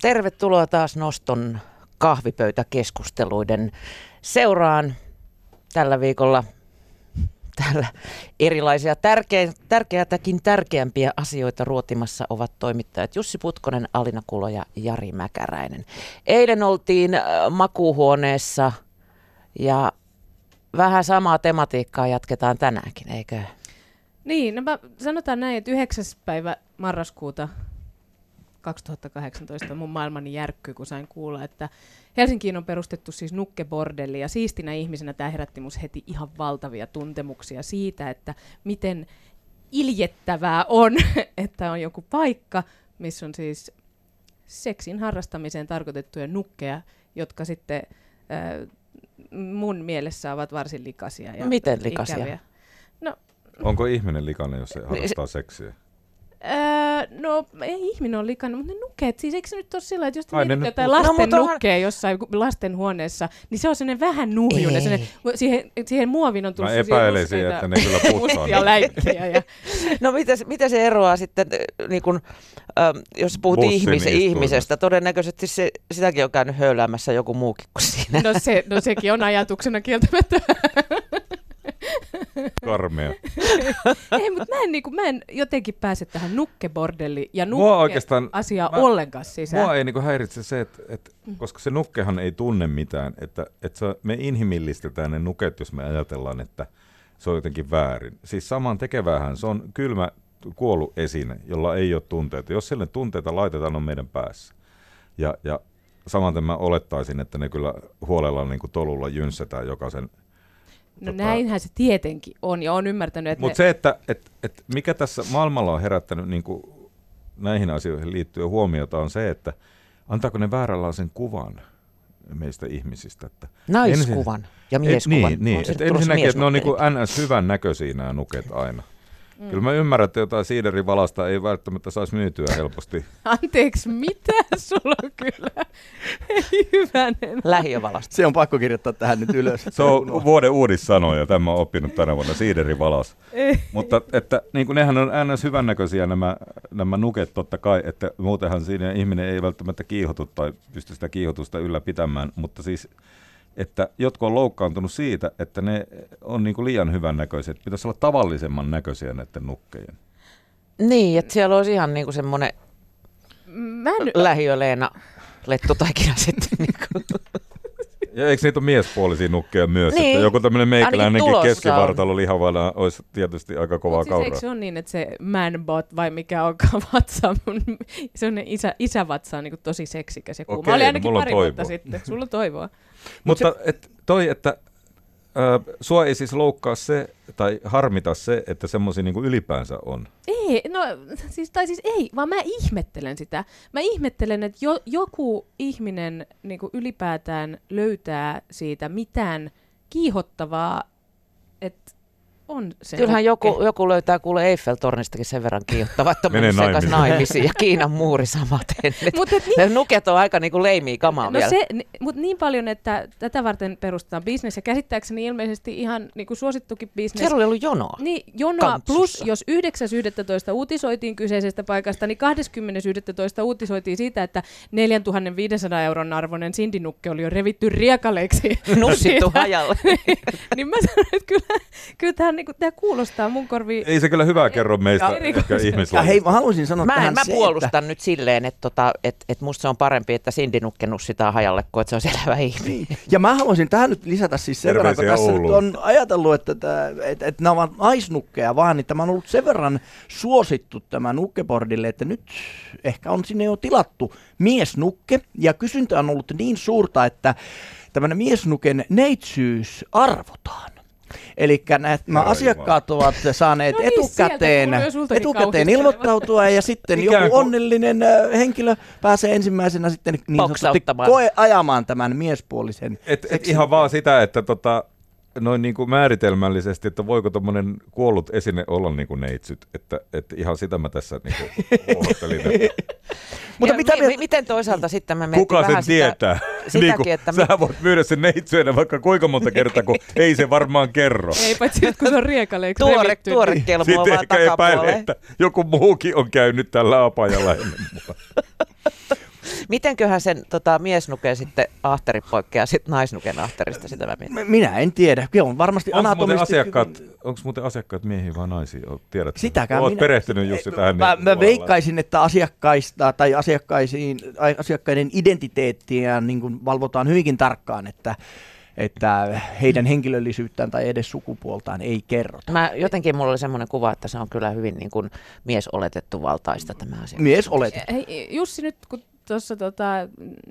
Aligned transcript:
Tervetuloa 0.00 0.66
taas 0.66 0.96
Noston 0.96 1.58
kahvipöytäkeskusteluiden 1.98 3.72
seuraan. 4.22 4.94
Tällä 5.72 6.00
viikolla 6.00 6.44
täällä 7.56 7.86
erilaisia 8.40 8.96
tärkeä, 8.96 9.52
tärkeätäkin 9.68 10.42
tärkeämpiä 10.42 11.10
asioita 11.16 11.64
ruotimassa 11.64 12.24
ovat 12.30 12.52
toimittajat 12.58 13.16
Jussi 13.16 13.38
Putkonen, 13.38 13.88
Alina 13.92 14.22
Kulo 14.26 14.48
ja 14.48 14.62
Jari 14.76 15.12
Mäkäräinen. 15.12 15.84
Eilen 16.26 16.62
oltiin 16.62 17.14
äh, 17.14 17.22
makuuhuoneessa 17.50 18.72
ja 19.58 19.92
vähän 20.76 21.04
samaa 21.04 21.38
tematiikkaa 21.38 22.06
jatketaan 22.06 22.58
tänäänkin, 22.58 23.12
eikö? 23.12 23.40
Niin, 24.24 24.54
no 24.54 24.62
mä 24.62 24.78
sanotaan 24.98 25.40
näin, 25.40 25.56
että 25.56 25.70
9. 25.70 26.04
päivä 26.24 26.56
marraskuuta 26.76 27.48
2018 28.60 29.74
mun 29.74 29.90
maailmani 29.90 30.32
järkky, 30.32 30.74
kun 30.74 30.86
sain 30.86 31.08
kuulla, 31.08 31.44
että 31.44 31.68
Helsinkiin 32.16 32.56
on 32.56 32.64
perustettu 32.64 33.12
siis 33.12 33.32
nukkebordelli 33.32 34.20
ja 34.20 34.28
siistinä 34.28 34.72
ihmisenä 34.72 35.12
tämä 35.12 35.30
herätti 35.30 35.60
mus 35.60 35.82
heti 35.82 36.04
ihan 36.06 36.28
valtavia 36.38 36.86
tuntemuksia 36.86 37.62
siitä, 37.62 38.10
että 38.10 38.34
miten 38.64 39.06
iljettävää 39.72 40.64
on, 40.68 40.92
että 41.44 41.72
on 41.72 41.80
joku 41.80 42.04
paikka, 42.10 42.62
missä 42.98 43.26
on 43.26 43.34
siis 43.34 43.72
seksin 44.46 44.98
harrastamiseen 44.98 45.66
tarkoitettuja 45.66 46.26
nukkeja, 46.26 46.82
jotka 47.14 47.44
sitten 47.44 47.82
äh, 48.30 48.68
mun 49.30 49.84
mielessä 49.84 50.32
ovat 50.32 50.52
varsin 50.52 50.84
likaisia. 50.84 51.36
Ja 51.36 51.46
Miten 51.46 51.82
likaisia? 51.82 52.16
Ikäviä. 52.16 52.38
No, 53.00 53.16
Onko 53.62 53.86
ihminen 53.86 54.26
likainen, 54.26 54.60
jos 54.60 54.70
se 54.70 54.80
harrastaa 54.86 55.26
seksiä? 55.26 55.74
Öö, 56.44 57.18
no 57.20 57.46
ei 57.64 57.88
ihminen 57.88 58.20
ole 58.20 58.26
likannut, 58.26 58.58
mutta 58.60 58.74
ne 58.74 58.80
nukeet, 58.80 59.18
siis 59.18 59.34
eikö 59.34 59.48
se 59.48 59.56
nyt 59.56 59.74
ole 59.74 59.82
sillä, 59.82 60.06
että 60.06 60.18
jos 60.18 60.26
nyt 60.48 60.64
jotain 60.64 60.90
lasten 60.90 61.30
No, 61.30 61.36
onhan- 61.38 61.50
nukkeja 61.52 61.78
jossain 61.78 62.18
lastenhuoneessa, 62.32 63.28
niin 63.50 63.58
se 63.58 63.68
on 63.68 63.76
sellainen 63.76 64.00
vähän 64.00 64.34
nuhjunen, 64.34 64.82
sellainen, 64.82 65.08
siihen, 65.34 65.70
siihen 65.86 66.08
muoviin 66.08 66.46
on 66.46 66.54
tullut 66.54 66.72
Mä 66.72 66.78
epäilisin, 66.78 67.46
että 67.46 67.68
ne 67.68 67.76
kyllä 67.80 68.18
mustia 68.18 68.64
läikkiä. 68.64 69.26
Ja, 69.26 69.42
No 70.00 70.12
mitä, 70.12 70.36
se- 70.36 70.44
mitä 70.44 70.68
se 70.68 70.86
eroaa 70.86 71.16
sitten, 71.16 71.46
niin 71.88 72.02
kun, 72.02 72.20
ähm, 72.80 72.96
jos 73.18 73.38
puhut 73.42 73.64
ihmis, 73.64 74.06
ihmisestä, 74.06 74.76
todennäköisesti 74.76 75.46
se, 75.46 75.70
sitäkin 75.92 76.24
on 76.24 76.30
käynyt 76.30 76.56
höyläämässä 76.58 77.12
joku 77.12 77.34
muukin 77.34 77.64
kuin 77.74 77.82
siinä. 77.86 78.20
no, 78.24 78.38
se, 78.38 78.64
no 78.70 78.80
sekin 78.80 79.12
on 79.12 79.22
ajatuksena 79.22 79.80
kieltämättä. 79.80 80.36
Karmea. 82.64 83.10
ei, 84.12 84.30
mutta 84.30 84.54
mä 84.54 84.62
en, 84.64 84.72
niin 84.72 84.82
kuin, 84.82 84.94
mä 84.94 85.02
en 85.02 85.22
jotenkin 85.32 85.74
pääse 85.80 86.04
tähän 86.04 86.36
nukkebordelli 86.36 87.30
ja 87.32 87.46
Mua 87.46 87.58
nukke 87.70 87.82
oikeastaan- 87.82 88.28
asiaa 88.32 88.70
mä- 88.72 88.78
ollenkaan 88.78 89.24
sisään. 89.24 89.62
Mua 89.64 89.74
ei 89.74 89.84
niinku 89.84 90.00
häiritse 90.00 90.42
se, 90.42 90.60
että, 90.60 90.82
että 90.88 91.10
koska 91.36 91.58
se 91.58 91.70
nukkehan 91.70 92.18
ei 92.18 92.32
tunne 92.32 92.66
mitään, 92.66 93.14
että, 93.20 93.46
että 93.62 93.78
se, 93.78 93.86
me 94.02 94.16
inhimillistetään 94.20 95.10
ne 95.10 95.18
nuket, 95.18 95.60
jos 95.60 95.72
me 95.72 95.84
ajatellaan, 95.84 96.40
että 96.40 96.66
se 97.18 97.30
on 97.30 97.36
jotenkin 97.36 97.70
väärin. 97.70 98.18
Siis 98.24 98.48
saman 98.48 98.78
tekevähän 98.78 99.36
se 99.36 99.46
on 99.46 99.62
kylmä 99.74 100.08
kuollut 100.56 100.98
esine, 100.98 101.36
jolla 101.46 101.76
ei 101.76 101.94
ole 101.94 102.02
tunteita. 102.08 102.52
Jos 102.52 102.68
sille 102.68 102.86
tunteita 102.86 103.36
laitetaan, 103.36 103.76
on 103.76 103.82
meidän 103.82 104.08
päässä. 104.08 104.54
Ja, 105.18 105.34
ja 105.44 105.60
samaten 106.06 106.44
mä 106.44 106.56
olettaisin, 106.56 107.20
että 107.20 107.38
ne 107.38 107.48
kyllä 107.48 107.74
huolella 108.06 108.44
niin 108.44 108.58
kuin 108.58 108.70
tolulla 108.70 109.08
jynssätään 109.08 109.66
jokaisen 109.66 110.10
No 111.00 111.12
tota- 111.12 111.16
näinhän 111.16 111.60
se 111.60 111.68
tietenkin 111.74 112.34
on, 112.42 112.62
ja 112.62 112.72
on 112.72 112.86
ymmärtänyt, 112.86 113.30
että 113.32 113.40
Mutta 113.40 113.52
ne, 113.52 113.56
se, 113.56 113.70
että 113.70 113.98
et, 114.08 114.30
et 114.42 114.64
mikä 114.74 114.94
tässä 114.94 115.22
maailmalla 115.30 115.74
on 115.74 115.80
herättänyt 115.82 116.28
niin 116.28 116.42
kuin 116.42 116.62
näihin 117.36 117.70
asioihin 117.70 118.12
liittyen 118.12 118.48
huomiota, 118.48 118.98
on 118.98 119.10
se, 119.10 119.30
että 119.30 119.52
antaako 120.08 120.38
ne 120.38 120.50
vääränlaisen 120.50 121.10
kuvan 121.14 121.60
meistä 122.34 122.66
ihmisistä. 122.66 123.26
Että 123.26 123.48
Naiskuvan 123.68 124.46
ja 124.70 124.78
mieskuvan. 124.78 125.22
Niin, 125.22 125.44
niin 125.44 125.56
On 125.56 125.60
että 125.60 125.72
sinne 125.72 125.88
tulossa 125.88 125.98
ensinnäkin, 126.02 126.28
että 126.28 126.38
ne 126.38 126.44
on 126.44 126.52
niin 126.52 126.62
kuin 126.62 126.76
ns. 127.02 127.18
hyvän 127.18 127.48
näköisiä 127.48 127.94
nämä 127.94 128.12
nuket 128.12 128.46
aina. 128.52 128.82
Mm. 129.40 129.50
Kyllä 129.50 129.62
mä 129.62 129.72
ymmärrän, 129.72 130.04
että 130.04 130.20
jotain 130.20 130.44
siiderivalasta 130.44 131.28
ei 131.28 131.42
välttämättä 131.42 131.90
saisi 131.90 132.14
myytyä 132.14 132.46
helposti. 132.56 133.04
anteeksi, 133.24 133.88
mitä 133.88 134.32
sulla 134.56 134.94
on 135.02 135.10
kyllä? 135.16 135.64
Ei 136.28 136.68
hyvänen. 136.72 137.40
Lähiövalasta. 137.44 138.16
Se 138.16 138.26
on 138.26 138.32
pakko 138.32 138.58
kirjoittaa 138.58 138.92
tähän 138.92 139.20
nyt 139.20 139.34
ylös. 139.34 139.66
Se 139.70 139.82
on 139.82 140.24
vuoden 140.24 140.50
uudissanoja, 140.50 141.26
tämä 141.26 141.52
on 141.52 141.58
oppinut 141.60 141.94
tänä 141.94 142.16
vuonna, 142.16 142.34
siiderivalas. 142.34 143.16
Ei. 143.32 143.60
Mutta 143.72 144.00
että, 144.12 144.42
niin 144.52 144.66
kuin 144.66 144.74
nehän 144.74 144.98
on 144.98 145.10
ns. 145.32 145.44
hyvännäköisiä 145.44 146.06
nämä, 146.06 146.36
nämä 146.70 146.96
nuket 146.96 147.34
totta 147.34 147.58
kai, 147.58 147.82
että 147.84 148.10
muutenhan 148.18 148.64
siinä 148.64 148.92
ihminen 148.92 149.26
ei 149.26 149.42
välttämättä 149.42 149.84
kiihotu 149.84 150.26
tai 150.26 150.52
pysty 150.72 150.94
sitä 150.94 151.08
kiihotusta 151.08 151.58
ylläpitämään, 151.58 152.32
mutta 152.36 152.62
siis 152.62 152.88
että 153.60 153.88
jotkut 153.98 154.26
on 154.26 154.34
loukkaantunut 154.34 154.92
siitä, 154.92 155.30
että 155.38 155.62
ne 155.62 155.86
on 156.20 156.44
niin 156.44 156.54
kuin 156.54 156.64
liian 156.64 156.92
hyvännäköiset. 156.92 157.56
Pitäisi 157.64 157.88
olla 157.88 157.96
tavallisemman 158.00 158.70
näköisiä 158.70 159.14
näiden 159.14 159.46
nukkejen. 159.46 159.98
Niin, 160.78 161.18
että 161.18 161.32
siellä 161.32 161.56
olisi 161.56 161.72
ihan 161.72 161.94
niinku 161.94 162.12
semmoinen 162.12 162.50
Mä 163.46 163.90
en, 163.90 164.10
lähiöleena 164.14 164.90
lettutaikina 165.46 166.14
sitten. 166.16 166.48
Niinku. 166.58 167.18
Ja 168.20 168.28
eikö 168.28 168.46
niitä 168.46 168.60
ole 168.60 168.64
miespuolisia 168.64 169.28
nukkeja 169.28 169.66
myös? 169.66 169.94
Niin. 169.94 170.06
Että 170.16 170.22
joku 170.22 170.40
tämmöinen 170.40 170.72
Ainakin 170.72 170.98
meikäläinenkin 170.98 171.42
keskivartalo 171.42 172.16
lihavana 172.16 172.72
olisi 172.76 173.02
tietysti 173.12 173.56
aika 173.56 173.78
kovaa 173.78 173.98
Mut 173.98 174.04
siis 174.04 174.10
kauraa. 174.10 174.24
eikö 174.24 174.36
se 174.38 174.48
on 174.48 174.60
niin, 174.60 174.76
että 174.76 174.90
se 174.90 175.08
manbot 175.20 175.96
vai 175.96 176.10
mikä 176.10 176.44
onkaan 176.44 176.82
vatsa, 176.94 177.34
mun, 177.46 177.60
se 178.16 178.26
on 178.26 178.38
isä, 178.38 178.74
isävatsa 178.78 179.38
on 179.38 179.44
niin 179.44 179.58
tosi 179.62 179.86
seksikäs 179.86 180.38
ja 180.38 180.44
kuuma. 180.44 180.58
Okei, 180.58 180.74
Oli 180.74 180.82
no 180.82 180.86
ainakin 180.86 181.08
mulla 181.08 181.18
on 181.18 181.24
pari 181.24 181.34
vuotta 181.34 181.64
sitten. 181.64 182.00
Sulla 182.06 182.22
on 182.22 182.28
toivoa. 182.28 182.68
Mutta 183.24 183.54
et, 183.64 183.90
toi, 184.06 184.28
että 184.28 184.56
sua 185.80 186.06
ei 186.06 186.14
siis 186.14 186.32
loukkaa 186.32 186.74
se, 186.74 187.14
tai 187.36 187.60
harmita 187.64 188.14
se, 188.14 188.44
että 188.46 188.66
semmoisia 188.66 189.02
niin 189.02 189.24
ylipäänsä 189.24 189.78
on. 189.86 190.08
Ei, 190.26 190.62
no 190.68 190.80
siis, 191.30 191.50
tai 191.50 191.66
siis 191.66 191.80
ei, 191.84 192.10
vaan 192.16 192.28
mä 192.28 192.40
ihmettelen 192.44 193.16
sitä. 193.16 193.44
Mä 193.72 193.80
ihmettelen, 193.80 194.42
että 194.42 194.58
jo, 194.60 194.78
joku 194.86 195.46
ihminen 195.58 196.26
niin 196.42 196.60
ylipäätään 196.72 197.58
löytää 197.70 198.42
siitä 198.50 198.88
mitään 198.88 199.50
kiihottavaa, 199.90 200.82
että 201.60 201.92
on 202.50 202.72
se 202.82 202.96
Kyllähän 202.96 203.24
joku, 203.24 203.62
joku 203.62 203.88
löytää 203.88 204.18
kuule 204.18 204.54
Eiffel-tornistakin 204.54 205.24
sen 205.24 205.42
verran 205.42 205.62
kiihottava, 205.66 206.10
että 206.10 206.28
Mene 206.28 206.48
on 206.48 206.54
sekas 206.54 206.66
naimisiin. 206.72 206.90
naimisiin 206.90 207.44
ja 207.44 207.50
Kiinan 207.58 207.90
muuri 207.90 208.26
samaten. 208.26 208.94
Mut 209.16 209.32
et 209.32 209.46
niin, 209.46 209.54
Ne 209.58 209.68
nuket 209.68 210.08
on 210.08 210.16
aika 210.16 210.40
niinku 210.40 210.62
leimii 210.62 210.98
kamaa 210.98 211.30
No 211.30 211.32
vielä. 211.38 211.48
se, 211.50 211.66
mutta 212.00 212.20
niin 212.20 212.38
paljon, 212.38 212.68
että 212.68 213.08
tätä 213.18 213.44
varten 213.44 213.76
perustetaan 213.80 214.22
bisnes 214.24 214.56
ja 214.56 214.62
käsittääkseni 214.62 215.26
ilmeisesti 215.26 215.80
ihan 215.80 216.08
niin 216.14 216.26
kuin 216.26 216.36
suosittukin 216.36 216.90
bisnes. 216.96 217.18
Siellä 217.20 217.34
oli 217.36 217.44
ollut 217.44 217.62
jonoa. 217.62 217.96
Niin, 218.00 218.22
jonoa 218.38 218.70
Kampsussa. 218.70 218.98
plus, 218.98 219.22
jos 219.26 219.44
9.11. 219.50 220.52
uutisoitiin 220.52 221.16
kyseisestä 221.16 221.64
paikasta, 221.64 222.06
niin 222.06 222.18
20.11. 223.38 223.42
uutisoitiin 223.42 223.96
siitä, 223.96 224.22
että 224.22 224.42
4500 224.72 225.82
euron 225.82 226.12
arvoinen 226.12 226.54
sindinukke 226.54 227.10
oli 227.10 227.22
jo 227.22 227.30
revitty 227.30 227.68
riekaleiksi. 227.68 228.58
Nussittu 228.76 229.26
Siitä- 229.26 229.40
hajalle. 229.40 229.76
niin 230.56 230.68
mä 230.68 230.76
sanoin, 230.86 231.06
että 231.12 231.26
kyllä, 231.26 231.60
kyllä 231.98 232.12
tämä, 232.12 232.32
niin 232.46 232.56
tämä 232.58 232.72
kuulostaa 232.72 233.28
mun 233.28 233.48
korviin. 233.48 233.84
Ei 233.86 234.00
se 234.00 234.08
kyllä 234.08 234.24
hyvää 234.24 234.50
kerro 234.50 234.76
meistä 234.76 235.06
Ja 235.06 235.18
Ja 235.18 235.56
ihmislajista. 235.56 236.02
hei, 236.02 236.20
mä 236.20 236.32
haluaisin 236.32 236.66
sanoa 236.66 236.86
Mä, 236.86 236.92
en, 236.92 236.98
tähän 236.98 237.14
mä 237.14 237.24
se, 237.24 237.32
puolustan 237.32 237.88
nyt 237.88 238.00
silleen, 238.00 238.44
että 238.44 238.58
tota, 238.60 238.92
et, 239.04 239.16
et 239.28 239.40
musta 239.40 239.62
se 239.62 239.68
on 239.68 239.76
parempi, 239.76 240.14
että 240.14 240.30
sindinukke 240.30 240.86
nussitaan 240.86 241.34
hajalle, 241.34 241.64
kuin 241.72 241.82
että 241.82 241.90
se 241.90 241.94
on 241.96 242.14
selvä 242.14 242.36
ihminen. 242.36 242.86
Niin. 242.88 242.98
Ja 243.10 243.18
mä 243.18 243.34
haluaisin 243.34 243.68
tähän 243.68 243.90
nyt 243.90 244.06
lisätä 244.06 244.36
siis 244.36 244.62
sen 244.62 244.74
verran, 244.74 244.96
kun 244.96 245.04
tässä 245.04 245.32
nyt 245.32 245.50
on 245.50 245.78
ajatellut, 245.82 246.34
että, 246.34 246.52
että, 246.52 246.88
että, 247.02 247.26
että 247.26 247.44
nämä 247.44 247.52
ovat 247.52 247.78
naisnukkeja 247.78 248.56
vaan, 248.56 248.76
niin 248.76 248.86
tämä 248.86 249.02
on 249.02 249.10
ollut 249.10 249.26
sen 249.26 249.44
verran 249.44 249.80
suosittu 250.08 250.80
tämä 250.80 251.12
nukkebordille, 251.12 251.88
että 251.88 252.04
nyt 252.04 252.20
ehkä 252.84 253.10
on 253.10 253.24
sinne 253.24 253.44
jo 253.44 253.56
tilattu 253.56 254.14
miesnukke, 254.38 255.20
ja 255.38 255.54
kysyntä 255.54 255.98
on 255.98 256.10
ollut 256.10 256.32
niin 256.38 256.56
suurta, 256.56 257.06
että 257.06 257.34
tämmöinen 257.92 258.18
miesnuken 258.18 258.84
neitsyys 258.88 259.84
arvotaan. 259.92 260.79
Eli 261.36 261.64
nämä 261.78 262.20
asiakkaat 262.20 262.90
ovat 262.90 263.14
saaneet 263.32 263.74
No 263.74 263.80
niin, 263.80 263.92
etukäteen, 263.92 264.70
etukäteen 265.10 265.68
ilmoittautua 265.68 266.48
ja 266.48 266.62
sitten 266.62 266.98
Ikään 267.00 267.22
joku 267.22 267.30
kuin- 267.30 267.46
onnellinen 267.46 268.00
henkilö 268.32 268.76
pääsee 269.00 269.34
ensimmäisenä 269.34 269.90
sitten 269.90 270.18
niin 270.28 270.36
sanotusti 270.36 270.82
koe 271.06 271.30
ajamaan 271.36 271.86
tämän 271.86 272.16
miespuolisen 272.16 272.98
Et, 273.06 273.26
et 273.30 273.48
ihan 273.48 273.70
vaan 273.70 273.90
sitä, 273.90 274.22
että 274.22 274.42
tota, 274.42 274.84
noin 275.40 275.62
niin 275.62 275.74
kuin 275.74 275.90
määritelmällisesti, 275.90 276.88
että 276.88 277.06
voiko 277.06 277.30
tuommoinen 277.30 277.76
kuollut 277.90 278.30
esine 278.34 278.64
olla 278.66 278.92
niin 278.92 279.08
kuin 279.08 279.20
neitsyt, 279.20 279.66
että, 279.74 280.00
että 280.12 280.36
ihan 280.38 280.56
sitä 280.56 280.78
mä 280.78 280.88
tässä 280.88 281.20
niin 281.24 281.34
kuin 281.36 282.70
Mutta 283.58 283.74
mitä 283.76 283.96
mi- 283.96 284.06
mi- 284.06 284.16
miten 284.16 284.44
toisaalta 284.44 284.88
sitten 284.88 285.18
mä 285.18 285.26
mietin 285.26 285.40
kuka 285.48 285.60
sen 285.60 285.68
vähän 285.68 285.84
tietää. 285.86 286.34
Sitä, 286.34 286.50
niin 286.62 286.70
sitäkin, 286.70 286.96
kuin, 286.96 287.12
että 287.12 287.32
Sä 287.32 287.46
voit 287.60 287.80
myydä 287.80 288.02
sen 288.02 288.20
neitsyenä 288.20 288.76
vaikka 288.76 288.98
kuinka 288.98 289.28
monta 289.28 289.50
kertaa, 289.50 289.82
kun 289.82 289.96
ei 290.16 290.34
se 290.34 290.50
varmaan 290.50 290.92
kerro. 290.92 291.32
Ei 291.44 291.54
paitsi, 291.54 291.86
että 291.86 291.98
kun 291.98 292.08
se 292.08 292.16
on 292.16 292.22
riekaleiksi 292.22 292.80
tuore, 292.84 293.02
revitty. 293.02 293.30
tuore 293.30 293.54
niin- 293.54 293.64
kelmo 293.64 293.80
on 293.82 293.84
Sitten 293.84 293.96
vaan 294.10 294.20
ehkä 294.22 294.36
epäilee, 294.36 294.56
takapuoleen. 294.56 294.98
että 295.00 295.14
joku 295.38 295.64
muukin 295.64 296.16
on 296.16 296.30
käynyt 296.30 296.70
tällä 296.70 297.04
apajalla 297.04 297.52
ennen 297.54 297.80
mua. 297.92 298.14
Mitenköhän 299.70 300.20
sen 300.20 300.42
tota, 300.50 300.78
miesnuken 300.78 301.36
sitten 301.36 301.66
ahteri 301.82 302.20
poikkeaa 302.30 302.66
sit 302.66 302.88
naisnuken 302.88 303.38
ahterista, 303.38 303.88
sitä 303.88 304.06
mä 304.06 304.16
mietin. 304.18 304.50
Minä 304.50 304.78
en 304.78 304.92
tiedä. 304.92 305.28
Se 305.34 305.42
on 305.42 305.58
varmasti 305.58 305.90
Onko 305.92 306.14
muuten, 306.14 306.38
asiakkaat, 306.38 307.02
onko 307.24 307.40
muuten 307.44 307.64
asiakkaat 307.64 308.04
miehiä 308.04 308.32
vai 308.36 308.48
naisia? 308.48 308.80
Oot- 308.86 309.00
Tiedätkö? 309.10 309.40
Sitäkään 309.40 309.82
Olet 309.82 309.92
minä- 309.92 310.00
perehtynyt 310.00 310.48
Jussi 310.48 310.70
tähän. 310.70 310.96
Mä, 310.96 311.14
niin 311.14 311.24
mä 311.24 311.40
veikkaisin, 311.40 311.98
että 311.98 312.22
asiakkaista 312.22 313.12
tai 313.12 313.34
asiakkaisiin, 313.34 314.18
ai- 314.38 314.56
asiakkaiden 314.58 315.10
identiteettiä 315.12 316.20
niin 316.20 316.40
kuin 316.40 316.64
valvotaan 316.64 317.08
hyvinkin 317.08 317.36
tarkkaan, 317.36 317.86
että, 317.86 318.14
että 318.76 319.40
heidän 319.62 319.86
henkilöllisyyttään 319.86 320.70
tai 320.70 320.88
edes 320.88 321.10
sukupuoltaan 321.10 321.82
ei 321.82 322.04
kerrota. 322.08 322.52
Mä, 322.52 322.70
jotenkin 322.74 323.16
mulla 323.16 323.30
oli 323.30 323.38
semmoinen 323.38 323.68
kuva, 323.68 323.92
että 323.92 324.08
se 324.08 324.18
on 324.18 324.28
kyllä 324.30 324.50
hyvin 324.50 324.76
niin 324.76 324.90
kuin 324.90 325.10
miesoletettu 325.44 326.22
valtaista 326.22 326.74
tämä 326.74 326.96
asia. 327.02 327.18
Mies 327.18 327.48
olet. 327.48 327.74
Hei, 327.92 328.28
Jussi, 328.30 328.62
nyt 328.62 328.76
kun 328.88 329.02
tuossa 329.30 329.56
tota, 329.56 329.84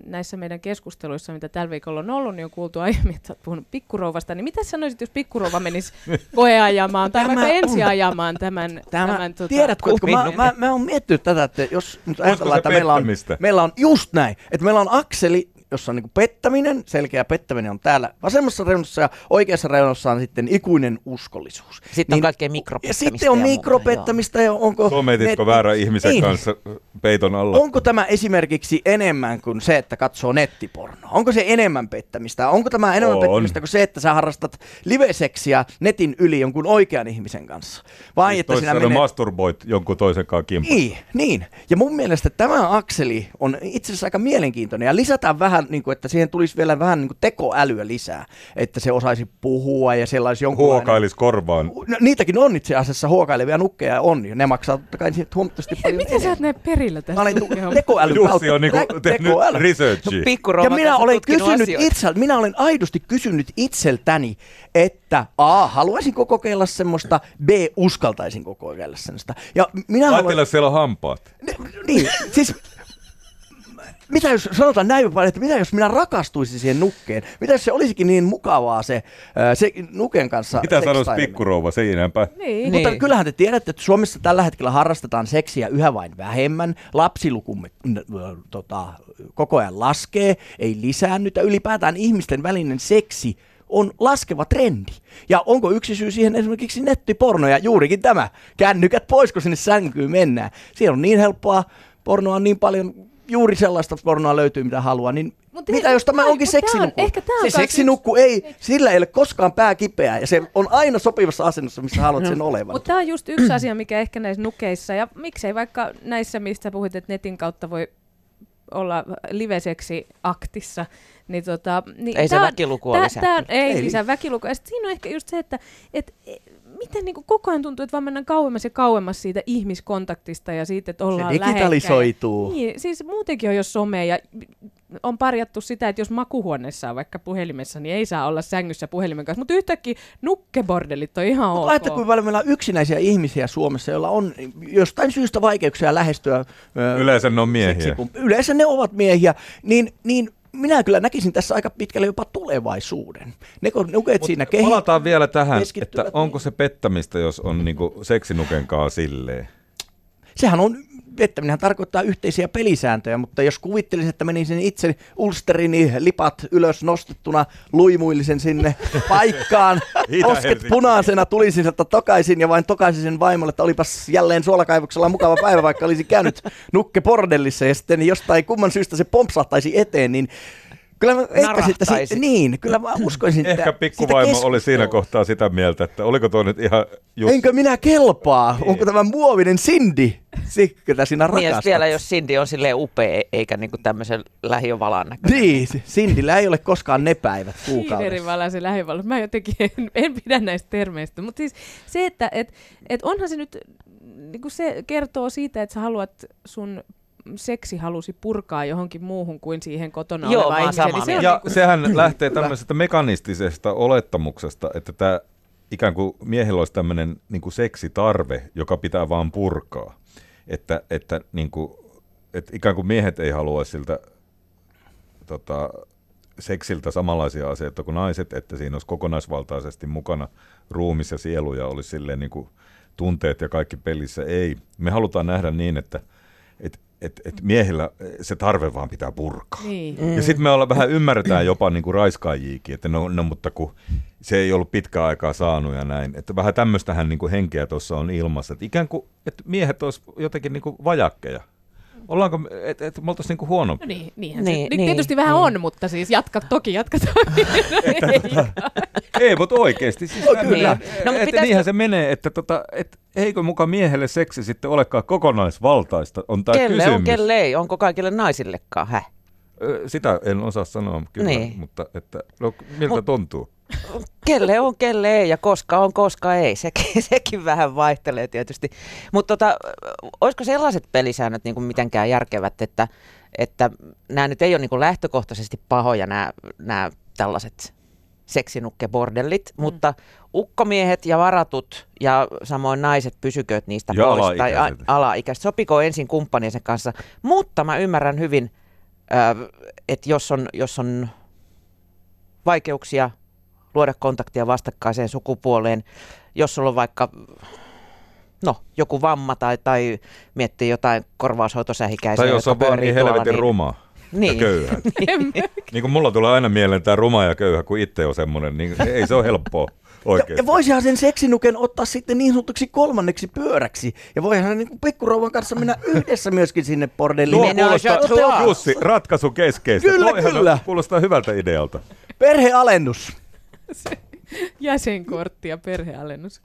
näissä 0.05 0.37
meidän 0.37 0.59
keskusteluissa, 0.59 1.33
mitä 1.33 1.49
tällä 1.49 1.69
viikolla 1.69 1.99
on 1.99 2.09
ollut, 2.09 2.35
niin 2.35 2.45
on 2.45 2.51
kuultu 2.51 2.79
aiemmin, 2.79 3.15
että 3.15 3.33
olet 3.33 3.43
puhunut 3.43 3.71
pikkurouvasta, 3.71 4.35
niin 4.35 4.43
mitä 4.43 4.63
sanoisit, 4.63 5.01
jos 5.01 5.09
pikkurouva 5.09 5.59
menisi 5.59 5.93
koeajamaan 6.35 7.11
tai 7.11 7.27
vaikka 7.27 7.47
ensiajamaan 7.47 8.35
tämän, 8.39 8.81
Tämä, 8.91 9.07
tämän 9.07 9.33
tota, 9.33 9.47
tiedätkö, 9.47 9.89
että 9.89 10.01
kun 10.01 10.11
mä, 10.11 10.31
mä, 10.35 10.53
mä 10.57 10.71
oon 10.71 10.81
miettinyt 10.81 11.23
tätä, 11.23 11.43
että 11.43 11.67
jos 11.71 11.99
nyt 12.05 12.19
ajatellaan, 12.19 12.57
että 12.57 12.69
meillä 12.69 12.93
on, 12.93 13.03
meillä 13.39 13.63
on 13.63 13.71
just 13.77 14.13
näin, 14.13 14.35
että 14.51 14.63
meillä 14.63 14.81
on 14.81 14.91
akseli, 14.91 15.49
jossa 15.71 15.91
on 15.91 15.95
niin 15.95 16.11
pettäminen, 16.13 16.83
selkeä 16.85 17.25
pettäminen 17.25 17.71
on 17.71 17.79
täällä 17.79 18.13
vasemmassa 18.23 18.63
reunassa 18.63 19.01
ja 19.01 19.09
oikeassa 19.29 19.67
reunassa 19.67 20.11
on 20.11 20.19
sitten 20.19 20.47
ikuinen 20.47 20.99
uskollisuus. 21.05 21.81
Sitten 21.91 22.13
on 22.13 22.17
Niin- 22.17 22.21
kaikkea 22.21 22.45
Ja 22.45 22.51
mikropettämistä. 22.51 23.05
sitten 23.09 23.31
on 23.31 23.39
ja 23.39 23.45
mikropettämistä 23.45 24.41
ja 24.41 24.53
onko... 24.53 24.89
Sometitko 24.89 25.43
netti- 25.43 25.45
väärän 25.45 25.77
ihmisen 25.77 26.11
Niin. 26.11 26.23
kanssa 26.23 26.55
peiton 27.01 27.35
alla? 27.35 27.57
Onko 27.57 27.81
tämä 27.81 28.05
esimerkiksi 28.05 28.81
enemmän 28.85 29.41
kuin 29.41 29.61
se, 29.61 29.77
että 29.77 29.97
katsoo 29.97 30.31
nettipornoa? 30.33 31.09
Onko 31.11 31.31
se 31.31 31.43
enemmän 31.47 31.89
pettämistä? 31.89 32.49
Onko 32.49 32.69
tämä 32.69 32.95
enemmän 32.95 33.17
On. 33.17 33.21
pettämistä 33.21 33.59
kuin 33.59 33.67
se, 33.67 33.83
että 33.83 33.99
sä 33.99 34.13
harrastat 34.13 34.59
liveseksiä 34.85 35.65
netin 35.79 36.15
yli 36.19 36.39
jonkun 36.39 36.67
oikean 36.67 37.07
ihmisen 37.07 37.47
kanssa? 37.47 37.83
Vai 38.15 38.33
Siis 38.33 38.39
että 38.39 38.55
sinä 38.55 38.73
menet... 38.73 38.91
masturboit 38.93 39.63
jonkun 39.65 39.97
toisen 39.97 40.25
kanssa 40.25 40.43
kimppuun. 40.43 40.77
Niin, 40.79 40.97
niin. 41.13 41.45
Ja 41.69 41.77
mun 41.77 41.95
mielestä 41.95 42.29
tämä 42.29 42.77
akseli 42.77 43.27
on 43.39 43.57
itse 43.61 43.91
asiassa 43.91 44.07
aika 44.07 44.19
mielenkiintoinen. 44.19 44.85
Ja 44.85 44.95
lisätään 44.95 45.39
vähän, 45.39 45.58
niin 45.69 45.83
kuin, 45.83 45.91
että 45.91 46.07
siihen 46.07 46.29
tulisi 46.29 46.57
vielä 46.57 46.79
vähän 46.79 46.99
niin 46.99 47.07
kuin 47.07 47.17
tekoälyä 47.21 47.87
lisää. 47.87 48.25
Että 48.55 48.79
se 48.79 48.91
osaisi 48.91 49.27
puhua 49.41 49.95
ja 49.95 50.07
sellaisi 50.07 50.45
jonkunlainen... 50.45 50.87
Huokailis 50.87 51.15
korvaan. 51.15 51.71
No, 51.87 51.97
niitäkin 51.99 52.37
on 52.37 52.55
itse 52.55 52.75
asiassa 52.75 53.07
huokailevia 53.07 53.57
nukkeja 53.57 54.01
on. 54.01 54.25
Ja 54.25 54.35
ne 54.35 54.45
maksaa 54.45 54.77
totta 54.77 54.97
kai 54.97 55.11
huomattavasti 55.35 55.75
paljon 55.83 55.97
Miten 55.97 56.21
sä 56.21 56.29
oot 56.29 56.39
näin 56.39 56.55
perillä 56.55 57.01
tästä? 57.01 57.13
Mä 57.13 57.21
olen 57.21 57.73
tekoälyn 57.73 58.15
Jussi 58.15 58.29
kautta. 58.29 58.53
on 58.53 58.61
niinku 58.61 58.77
tehnyt 59.01 59.23
tekoäly. 59.23 59.59
researchia. 59.59 60.23
Pikkurouva 60.25 60.65
Ja 60.65 60.69
minä 60.69 60.97
olen 60.97 61.21
kysynyt 61.25 61.61
asioita. 61.61 61.87
itse, 61.87 62.13
minä 62.13 62.37
olen 62.37 62.53
aidosti 62.57 62.99
kysynyt 62.99 63.47
itseltäni, 63.57 64.37
että 64.75 65.25
A, 65.37 65.67
haluaisinko 65.67 66.25
kokeilla 66.25 66.65
semmoista, 66.65 67.19
B, 67.45 67.49
uskaltaisinko 67.77 68.55
kokeilla 68.55 68.97
semmoista. 68.97 69.33
Ja 69.55 69.67
minä 69.87 70.05
haluan... 70.05 70.25
Ajattele, 70.25 70.45
siellä 70.45 70.67
on 70.67 70.73
hampaat. 70.73 71.35
Niin, 71.87 72.09
siis 72.31 72.55
mitä 74.11 74.29
jos, 74.29 74.49
sanotaan 74.51 74.87
näin 74.87 75.13
paljon, 75.13 75.27
että 75.27 75.39
mitä 75.39 75.57
jos 75.57 75.73
minä 75.73 75.87
rakastuisin 75.87 76.59
siihen 76.59 76.79
nukkeen? 76.79 77.23
Mitä 77.41 77.53
jos 77.53 77.63
se 77.63 77.71
olisikin 77.71 78.07
niin 78.07 78.23
mukavaa 78.23 78.83
se, 78.83 79.03
ää, 79.35 79.55
se 79.55 79.71
nuken 79.91 80.29
kanssa 80.29 80.61
Mitä 80.61 80.81
sanoisi 80.81 81.11
pikkurouva, 81.15 81.71
se 81.71 81.81
ei 81.81 81.91
enempää. 81.91 82.27
Niin. 82.37 82.73
Mutta 82.73 82.89
Niin. 82.89 82.99
kyllähän 82.99 83.25
te 83.25 83.31
tiedätte, 83.31 83.71
että 83.71 83.83
Suomessa 83.83 84.19
tällä 84.21 84.43
hetkellä 84.43 84.71
harrastetaan 84.71 85.27
seksiä 85.27 85.67
yhä 85.67 85.93
vain 85.93 86.17
vähemmän. 86.17 86.75
Lapsilukumme 86.93 87.71
tota, 88.49 88.93
koko 89.33 89.57
ajan 89.57 89.79
laskee, 89.79 90.37
ei 90.59 90.77
lisäännyt 90.81 91.35
ja 91.35 91.41
ylipäätään 91.41 91.97
ihmisten 91.97 92.43
välinen 92.43 92.79
seksi 92.79 93.37
on 93.69 93.91
laskeva 93.99 94.45
trendi. 94.45 94.91
Ja 95.29 95.43
onko 95.45 95.71
yksi 95.71 95.95
syy 95.95 96.11
siihen 96.11 96.35
esimerkiksi 96.35 96.81
nettiporno 96.81 97.47
ja 97.47 97.57
juurikin 97.57 98.01
tämä, 98.01 98.29
kännykät 98.57 99.07
pois, 99.07 99.33
kun 99.33 99.41
sinne 99.41 99.55
sänkyyn 99.55 100.11
mennään. 100.11 100.49
Siellä 100.75 100.93
on 100.93 101.01
niin 101.01 101.19
helppoa, 101.19 101.63
pornoa 102.03 102.35
on 102.35 102.43
niin 102.43 102.59
paljon, 102.59 102.93
juuri 103.29 103.55
sellaista 103.55 103.95
pornoa 104.03 104.35
löytyy 104.35 104.63
mitä 104.63 104.81
haluaa, 104.81 105.11
niin 105.11 105.33
Mut 105.51 105.69
mitä 105.69 105.87
ei- 105.87 105.93
jos 105.93 106.05
tämä 106.05 106.21
tää- 106.21 106.31
onkin 106.31 106.47
tää 106.47 106.61
seksinukku? 106.61 107.01
tää 107.11 107.35
on 107.43 107.51
Se 107.51 107.57
seksinukku 107.57 108.15
ei, 108.15 108.55
sillä 108.59 108.91
ei 108.91 108.97
ole 108.97 109.05
koskaan 109.05 109.51
pää 109.53 109.75
kipeää 109.75 110.19
ja 110.19 110.27
se 110.27 110.41
on 110.55 110.67
aina 110.71 110.99
sopivassa 110.99 111.43
asennossa, 111.45 111.81
missä 111.81 112.01
haluat 112.01 112.25
sen 112.25 112.41
olevan. 112.41 112.73
Mutta 112.75 112.87
tämä 112.87 112.99
on 112.99 113.07
just 113.07 113.29
yksi 113.29 113.53
asia, 113.53 113.75
mikä 113.75 113.99
ehkä 113.99 114.19
näissä 114.19 114.43
nukeissa, 114.43 114.93
ja 114.93 115.07
miksei 115.15 115.55
vaikka 115.55 115.91
näissä, 116.01 116.39
mistä 116.39 116.71
puhuit, 116.71 116.95
että 116.95 117.13
netin 117.13 117.37
kautta 117.37 117.69
voi 117.69 117.87
olla 118.73 119.03
liveseksi 119.31 120.07
aktissa, 120.23 120.85
niin 121.27 121.43
tota... 121.43 121.83
Niin 121.97 122.17
Ei 122.17 122.27
se 122.27 122.35
tää 122.35 122.41
on- 122.41 122.47
väkilukua 122.47 122.93
tää, 122.95 123.03
lisää. 123.03 123.21
tää 123.21 123.35
on, 123.35 123.45
ei, 123.49 123.71
Ei 123.71 123.83
lisää 123.83 124.07
väkilukua. 124.07 124.49
Ja 124.49 124.55
siinä 124.63 124.87
on 124.87 124.91
ehkä 124.91 125.09
just 125.09 125.27
se, 125.27 125.37
että 125.39 125.59
et, 125.93 126.13
miten 126.79 127.05
niinku 127.05 127.23
koko 127.23 127.51
ajan 127.51 127.61
tuntuu, 127.61 127.83
että 127.83 127.91
vaan 127.91 128.03
mennään 128.03 128.25
kauemmas 128.25 128.63
ja 128.63 128.69
kauemmas 128.69 129.21
siitä 129.21 129.41
ihmiskontaktista 129.45 130.53
ja 130.53 130.65
siitä, 130.65 130.91
että 130.91 131.05
ollaan 131.05 131.33
Se 131.35 131.39
digitalisoituu. 131.45 132.43
lähekkäin. 132.43 132.65
Niin, 132.67 132.79
siis 132.79 133.03
muutenkin 133.03 133.49
on 133.49 133.55
jo 133.55 133.63
some 133.63 134.05
ja 134.05 134.19
on 135.03 135.17
parjattu 135.17 135.61
sitä, 135.61 135.89
että 135.89 136.01
jos 136.01 136.09
makuhuoneessa 136.09 136.89
on 136.89 136.95
vaikka 136.95 137.19
puhelimessa, 137.19 137.79
niin 137.79 137.95
ei 137.95 138.05
saa 138.05 138.27
olla 138.27 138.41
sängyssä 138.41 138.87
puhelimen 138.87 139.25
kanssa. 139.25 139.39
Mutta 139.39 139.53
yhtäkkiä 139.53 139.93
nukkebordellit 140.21 141.17
on 141.17 141.23
ihan 141.23 141.49
ok. 141.51 141.65
Laita, 141.65 141.89
kuinka 141.89 142.07
paljon 142.07 142.25
meillä 142.25 142.39
on 142.39 142.47
yksinäisiä 142.47 142.97
ihmisiä 142.97 143.47
Suomessa, 143.47 143.91
joilla 143.91 144.09
on 144.09 144.33
jostain 144.67 145.11
syystä 145.11 145.41
vaikeuksia 145.41 145.95
lähestyä. 145.95 146.45
Yleensä 146.97 147.29
ne 147.29 147.41
on 147.41 147.49
miehiä. 147.49 147.73
seksikum- 147.85 148.09
Yleensä 148.13 148.53
ne 148.53 148.65
ovat 148.65 148.91
miehiä. 148.91 149.35
Niin, 149.63 149.93
niin 150.03 150.29
minä 150.53 150.83
kyllä 150.83 150.99
näkisin 150.99 151.33
tässä 151.33 151.55
aika 151.55 151.69
pitkälle 151.69 152.07
jopa 152.07 152.25
tulevaisuuden. 152.25 153.33
Ne 153.61 153.71
kun 153.71 153.91
nuket 153.91 154.23
siinä 154.23 154.45
kehittyvät. 154.45 154.71
Palataan 154.71 155.03
vielä 155.03 155.27
tähän, 155.27 155.63
että 155.81 156.05
onko 156.13 156.39
se 156.39 156.51
pettämistä, 156.51 157.19
jos 157.19 157.39
on 157.39 157.65
niinku 157.65 157.99
seksinuken 158.01 158.67
kanssa 158.67 158.95
silleen. 158.95 159.49
Sehän 160.39 160.59
on, 160.59 160.77
vettäminenhän 161.17 161.59
tarkoittaa 161.59 162.01
yhteisiä 162.01 162.47
pelisääntöjä, 162.47 163.17
mutta 163.17 163.43
jos 163.43 163.59
kuvittelisin, 163.59 164.09
että 164.09 164.25
menisin 164.25 164.59
itse 164.59 164.95
ulsterini 165.15 165.93
lipat 165.97 166.45
ylös 166.51 166.83
nostettuna, 166.83 167.45
luimuillisen 167.73 168.39
sinne 168.39 168.75
paikkaan, 169.09 169.81
posket 169.95 170.09
Itä-Helsinki. 170.19 170.69
punaisena, 170.69 171.25
tulisin 171.25 171.63
sieltä 171.63 171.85
tokaisin 171.85 172.39
ja 172.41 172.49
vain 172.49 172.65
tokaisin 172.65 173.03
sen 173.03 173.19
vaimolle, 173.19 173.49
että 173.49 173.63
olipas 173.63 174.09
jälleen 174.09 174.43
suolakaivoksella 174.43 175.09
mukava 175.09 175.35
päivä, 175.41 175.63
vaikka 175.63 175.85
olisi 175.85 176.03
käynyt 176.03 176.41
nukke 176.73 177.01
bordellissa. 177.01 177.65
Ja 177.65 177.75
sitten 177.75 178.01
jostain 178.01 178.45
kumman 178.45 178.71
syystä 178.71 178.97
se 178.97 179.03
pompsahtaisi 179.03 179.79
eteen, 179.79 180.11
niin 180.11 180.27
Kyllä 180.99 181.15
mä 181.15 181.19
veikkasin, 181.21 181.41
että 181.71 181.85
Narahtaisi. 181.85 182.13
si- 182.13 182.19
niin, 182.19 182.59
kyllä 182.59 182.79
mä 182.79 182.93
uskoisin, 183.03 183.45
että 183.45 183.61
Ehkä 183.61 183.73
pikkuvaimo 183.73 184.39
oli 184.43 184.59
siinä 184.59 184.87
kohtaa 184.87 185.23
sitä 185.23 185.49
mieltä, 185.49 185.83
että 185.83 186.05
oliko 186.05 186.29
tuo 186.29 186.43
nyt 186.43 186.59
ihan 186.59 186.85
just... 187.15 187.33
Enkö 187.33 187.53
minä 187.53 187.77
kelpaa? 187.77 188.57
Onko 188.65 188.85
tämä 188.85 189.03
muovinen 189.03 189.57
Cindy? 189.57 190.11
Se, 190.45 190.67
ketä 190.67 191.05
sinä 191.05 191.27
Niin, 191.27 191.33
jos 191.33 191.43
rakastat. 191.43 191.65
vielä 191.65 191.87
jos 191.87 192.09
Cindy 192.09 192.37
on 192.37 192.47
silleen 192.47 192.75
upea, 192.75 193.21
eikä 193.33 193.57
niinku 193.57 193.77
tämmöisen 193.83 194.23
lähiövalan 194.43 195.07
näköinen. 195.07 195.41
Niin, 195.41 195.67
Sindillä 195.83 196.37
ei 196.37 196.47
ole 196.47 196.57
koskaan 196.57 197.03
ne 197.03 197.15
päivät 197.15 197.55
kuukaudessa. 197.65 197.97
Hiilerivalaisen 197.97 198.63
lähivalus. 198.63 199.05
Mä 199.05 199.19
jotenkin 199.19 199.55
en, 199.59 199.91
en 199.95 200.13
pidä 200.23 200.39
näistä 200.39 200.69
termeistä. 200.69 201.21
Mutta 201.21 201.37
siis 201.37 201.53
se, 201.87 202.05
että 202.05 202.29
et, 202.31 202.53
et 202.89 203.03
onhan 203.03 203.29
se 203.29 203.35
nyt, 203.35 203.57
niin 204.01 204.41
se 204.47 204.83
kertoo 204.87 205.29
siitä, 205.29 205.61
että 205.61 205.73
sä 205.73 205.79
haluat 205.79 206.25
sun 206.45 206.83
seksihalusi 207.35 208.13
purkaa 208.21 208.65
johonkin 208.65 209.03
muuhun 209.03 209.39
kuin 209.39 209.61
siihen 209.61 209.91
kotona 209.91 210.31
Joo, 210.31 210.41
olevaan 210.43 210.61
ihmiseen. 210.61 210.89
samaa 210.91 211.05
niin 211.05 211.05
se 211.05 211.17
on 211.17 211.23
Ja 211.23 211.31
niinku- 211.33 211.49
sehän 211.49 211.97
lähtee 211.97 212.29
tämmöisestä 212.29 212.73
mekanistisesta 212.73 213.73
olettamuksesta, 213.73 214.69
että 214.73 214.93
tämä 214.93 215.19
ikään 215.71 215.93
kuin 215.93 216.13
miehellä 216.25 216.59
olisi 216.59 216.73
tämmöinen 216.73 217.21
niin 217.29 217.41
kuin 217.41 217.53
seksitarve, 217.53 218.49
joka 218.55 218.77
pitää 218.77 219.09
vaan 219.09 219.31
purkaa. 219.31 219.99
Että, 220.47 220.81
että, 220.89 221.21
niin 221.31 221.51
kuin, 221.51 221.73
että 222.33 222.51
ikään 222.55 222.75
kuin 222.75 222.87
miehet 222.87 223.19
ei 223.19 223.31
haluaisi 223.31 223.71
siltä 223.71 223.99
tota, 225.25 225.69
seksiltä 226.39 226.91
samanlaisia 226.91 227.49
asioita 227.49 227.83
kuin 227.83 227.95
naiset, 227.95 228.33
että 228.33 228.57
siinä 228.57 228.75
olisi 228.75 228.87
kokonaisvaltaisesti 228.87 229.87
mukana 229.87 230.27
ruumis 230.69 231.11
ja 231.11 231.17
sielu 231.17 231.53
ja 231.53 231.67
olisi 231.67 231.89
silleen 231.89 232.19
niin 232.19 232.29
kuin 232.29 232.49
tunteet 232.97 233.41
ja 233.41 233.49
kaikki 233.49 233.77
pelissä. 233.77 234.23
Ei. 234.23 234.55
Me 234.77 234.91
halutaan 234.91 235.25
nähdä 235.25 235.51
niin, 235.51 235.77
että 235.77 235.99
et, 236.59 236.79
et, 237.01 237.21
et 237.25 237.41
miehillä 237.41 237.89
se 238.21 238.35
tarve 238.35 238.73
vaan 238.73 238.89
pitää 238.89 239.11
purkaa. 239.11 239.61
Niin. 239.63 239.97
Mm. 240.01 240.15
Ja 240.15 240.21
sitten 240.21 240.43
me 240.43 240.49
olla 240.49 240.69
vähän 240.69 240.89
ymmärretään 240.89 241.45
jopa 241.45 241.69
niin 241.69 241.83
kuin 241.83 241.93
raiskaajiikin, 241.93 242.75
että 242.75 242.87
no, 242.87 243.07
no, 243.09 243.23
mutta 243.23 243.51
kun 243.51 243.75
se 244.21 244.37
ei 244.37 244.53
ollut 244.53 244.71
pitkään 244.71 245.05
aikaa 245.05 245.33
saanut 245.33 245.73
ja 245.73 245.85
näin. 245.85 246.13
Että 246.15 246.35
vähän 246.35 246.53
tämmöistähän 246.53 247.09
niin 247.09 247.19
kuin 247.19 247.31
henkeä 247.31 247.67
tuossa 247.67 247.97
on 247.97 248.09
ilmassa. 248.09 248.53
Että 248.53 248.65
ikään 248.65 248.87
kuin 248.87 249.03
että 249.25 249.43
miehet 249.47 249.83
olisi 249.83 250.01
jotenkin 250.17 250.53
niin 250.53 250.61
kuin 250.61 250.75
vajakkeja. 250.83 251.43
Ollaanko, 252.09 252.39
että 252.63 252.85
et, 252.87 253.01
me 253.01 253.11
oltaisiin 253.11 253.29
niinku 253.33 253.47
huono? 253.47 253.77
No 253.79 253.85
niin, 253.85 254.13
niinhän 254.15 254.45
Niin, 254.45 254.55
se 254.65 254.69
niin, 254.69 254.77
niin, 254.77 254.87
tietysti 254.87 255.15
vähän 255.15 255.35
niin. 255.35 255.43
on, 255.55 255.61
mutta 255.61 255.87
siis 255.87 256.09
jatka, 256.09 256.41
toki 256.41 256.73
jatka 256.73 256.97
toki. 256.99 257.47
Ei, 259.19 259.35
mutta 259.35 259.55
oikeasti. 259.55 260.07
Siis 260.07 260.25
No 260.25 260.35
kyllä. 260.49 260.71
et- 260.71 260.79
No, 260.79 260.85
mutta 260.85 260.99
et, 261.05 261.05
pitäisikö- 261.25 261.41
niinhän 261.41 261.63
se 261.63 261.73
menee, 261.73 262.11
että 262.11 262.29
tota, 262.29 262.63
et, 262.71 262.99
eikö 263.15 263.43
muka 263.43 263.65
miehelle 263.67 264.07
seksi 264.07 264.43
sitten 264.43 264.71
olekaan 264.71 265.03
kokonaisvaltaista, 265.03 266.23
on 266.27 266.43
tämä 266.43 266.57
Kelle 266.57 266.77
kysymys. 266.77 266.97
on, 266.97 267.03
kelle 267.03 267.33
ei. 267.37 267.55
Onko 267.55 267.77
kaikille 267.77 268.11
naisillekaan? 268.11 268.87
Häh? 268.87 269.11
Ö, 269.63 269.81
Sitä 269.87 270.19
en 270.25 270.39
osaa 270.43 270.65
sanoa 270.65 271.03
kyllä, 271.13 271.27
Niin. 271.29 271.59
mutta 271.59 271.85
että, 271.93 272.19
no, 272.39 272.53
miltä 272.77 272.95
Mut- 272.95 273.05
tuntuu? 273.05 273.49
Kelle 274.25 274.59
on, 274.59 274.75
kelle 274.75 275.17
ei 275.17 275.29
ja 275.29 275.37
koska 275.37 275.79
on, 275.79 275.93
koska 275.93 276.35
ei. 276.35 276.55
Sekin, 276.55 277.03
sekin 277.09 277.45
vähän 277.45 277.75
vaihtelee 277.75 278.27
tietysti. 278.27 278.69
Mutta 279.11 279.37
tota, 279.37 279.57
olisiko 280.21 280.43
sellaiset 280.43 280.83
pelisäännöt 280.91 281.43
niin 281.43 281.55
kuin 281.55 281.63
mitenkään 281.63 282.09
järkevät, 282.09 282.61
että, 282.61 282.87
että 283.37 283.69
nämä 284.09 284.27
nyt 284.27 284.41
ei 284.41 284.53
ole 284.53 284.59
niin 284.59 284.69
kuin 284.69 284.79
lähtökohtaisesti 284.79 285.59
pahoja 285.69 286.07
nämä, 286.07 286.31
nämä 286.57 286.89
tällaiset 287.17 287.73
seksinukkebordellit, 288.25 289.53
mm. 289.57 289.61
mutta 289.61 289.93
ukkomiehet 290.33 291.05
ja 291.05 291.17
varatut 291.17 291.87
ja 292.01 292.27
samoin 292.43 292.81
naiset 292.81 293.17
pysykööt 293.21 293.67
niistä 293.67 293.93
Ja 293.97 294.05
pois. 294.05 294.37
Tai 294.37 294.55
a, 294.55 294.69
alaikäiset. 294.87 295.41
Sopiko 295.41 295.81
ensin 295.81 296.07
kumppaniensa 296.07 296.59
kanssa. 296.59 296.93
Mutta 297.21 297.63
mä 297.63 297.77
ymmärrän 297.77 298.19
hyvin, 298.19 298.51
että 299.87 300.09
jos 300.09 300.31
on, 300.31 300.49
jos 300.53 300.79
on 300.79 301.09
vaikeuksia 302.45 303.09
luoda 303.79 303.93
kontaktia 303.99 304.47
vastakkaiseen 304.47 305.09
sukupuoleen, 305.09 305.83
jos 306.35 306.55
sulla 306.55 306.69
on 306.69 306.75
vaikka 306.75 307.09
no, 308.45 308.55
joku 308.77 309.01
vamma 309.01 309.35
tai, 309.35 309.57
tai 309.63 309.99
miettii 310.35 310.69
jotain 310.69 311.05
korvaushoitosähikäisiä, 311.17 312.25
Tai 312.25 312.33
jos 312.33 312.47
on 312.47 312.59
vaan 312.59 312.79
niin 312.79 312.93
helvetin 312.93 313.23
tuolla, 313.23 313.39
ruma 313.41 313.73
ja 314.13 314.19
Niin. 314.19 314.39
köyhä. 314.39 314.77
niin 315.73 315.81
kuin 315.81 315.91
mulla 315.91 316.11
tulee 316.11 316.31
aina 316.31 316.49
mieleen 316.49 316.81
tämä 316.83 316.95
ruma 316.95 317.23
ja 317.25 317.35
köyhä, 317.35 317.63
kun 317.63 317.79
itse 317.79 318.05
on 318.05 318.15
semmoinen, 318.15 318.57
niin 318.57 318.75
ei 318.81 319.07
se 319.07 319.15
ole 319.15 319.25
helppoa 319.25 319.65
Ja, 320.05 320.11
oikeasti. 320.11 320.33
ja 320.37 320.45
voisihan 320.45 320.81
sen 320.81 320.97
seksinuken 320.97 321.57
ottaa 321.57 321.85
sitten 321.85 322.17
niin 322.17 322.31
sanotuksi 322.33 322.67
kolmanneksi 322.67 323.27
pyöräksi. 323.27 323.93
Ja 324.15 324.23
voihan 324.23 324.57
niin 324.57 324.67
kuin 324.67 324.79
pikkurouvan 324.79 325.31
kanssa 325.31 325.55
mennä 325.55 325.75
yhdessä 325.85 326.31
myöskin 326.31 326.65
sinne 326.65 326.89
bordelliin. 326.97 327.41
Tuo 327.41 327.67
kuulostaa. 328.07 328.43
Jussi, 328.43 328.75
ratkaisu 328.81 329.31
keskeistä. 329.31 329.89
Kyllä, 329.89 330.09
Toihan 330.11 330.31
kyllä. 330.33 330.57
Kuulostaa 330.65 330.99
hyvältä 330.99 331.33
idealta. 331.33 331.79
Perhealennus. 332.19 333.17
Jäsenkortti 334.59 335.47
ja 335.47 335.57
perhealennus. 335.57 336.41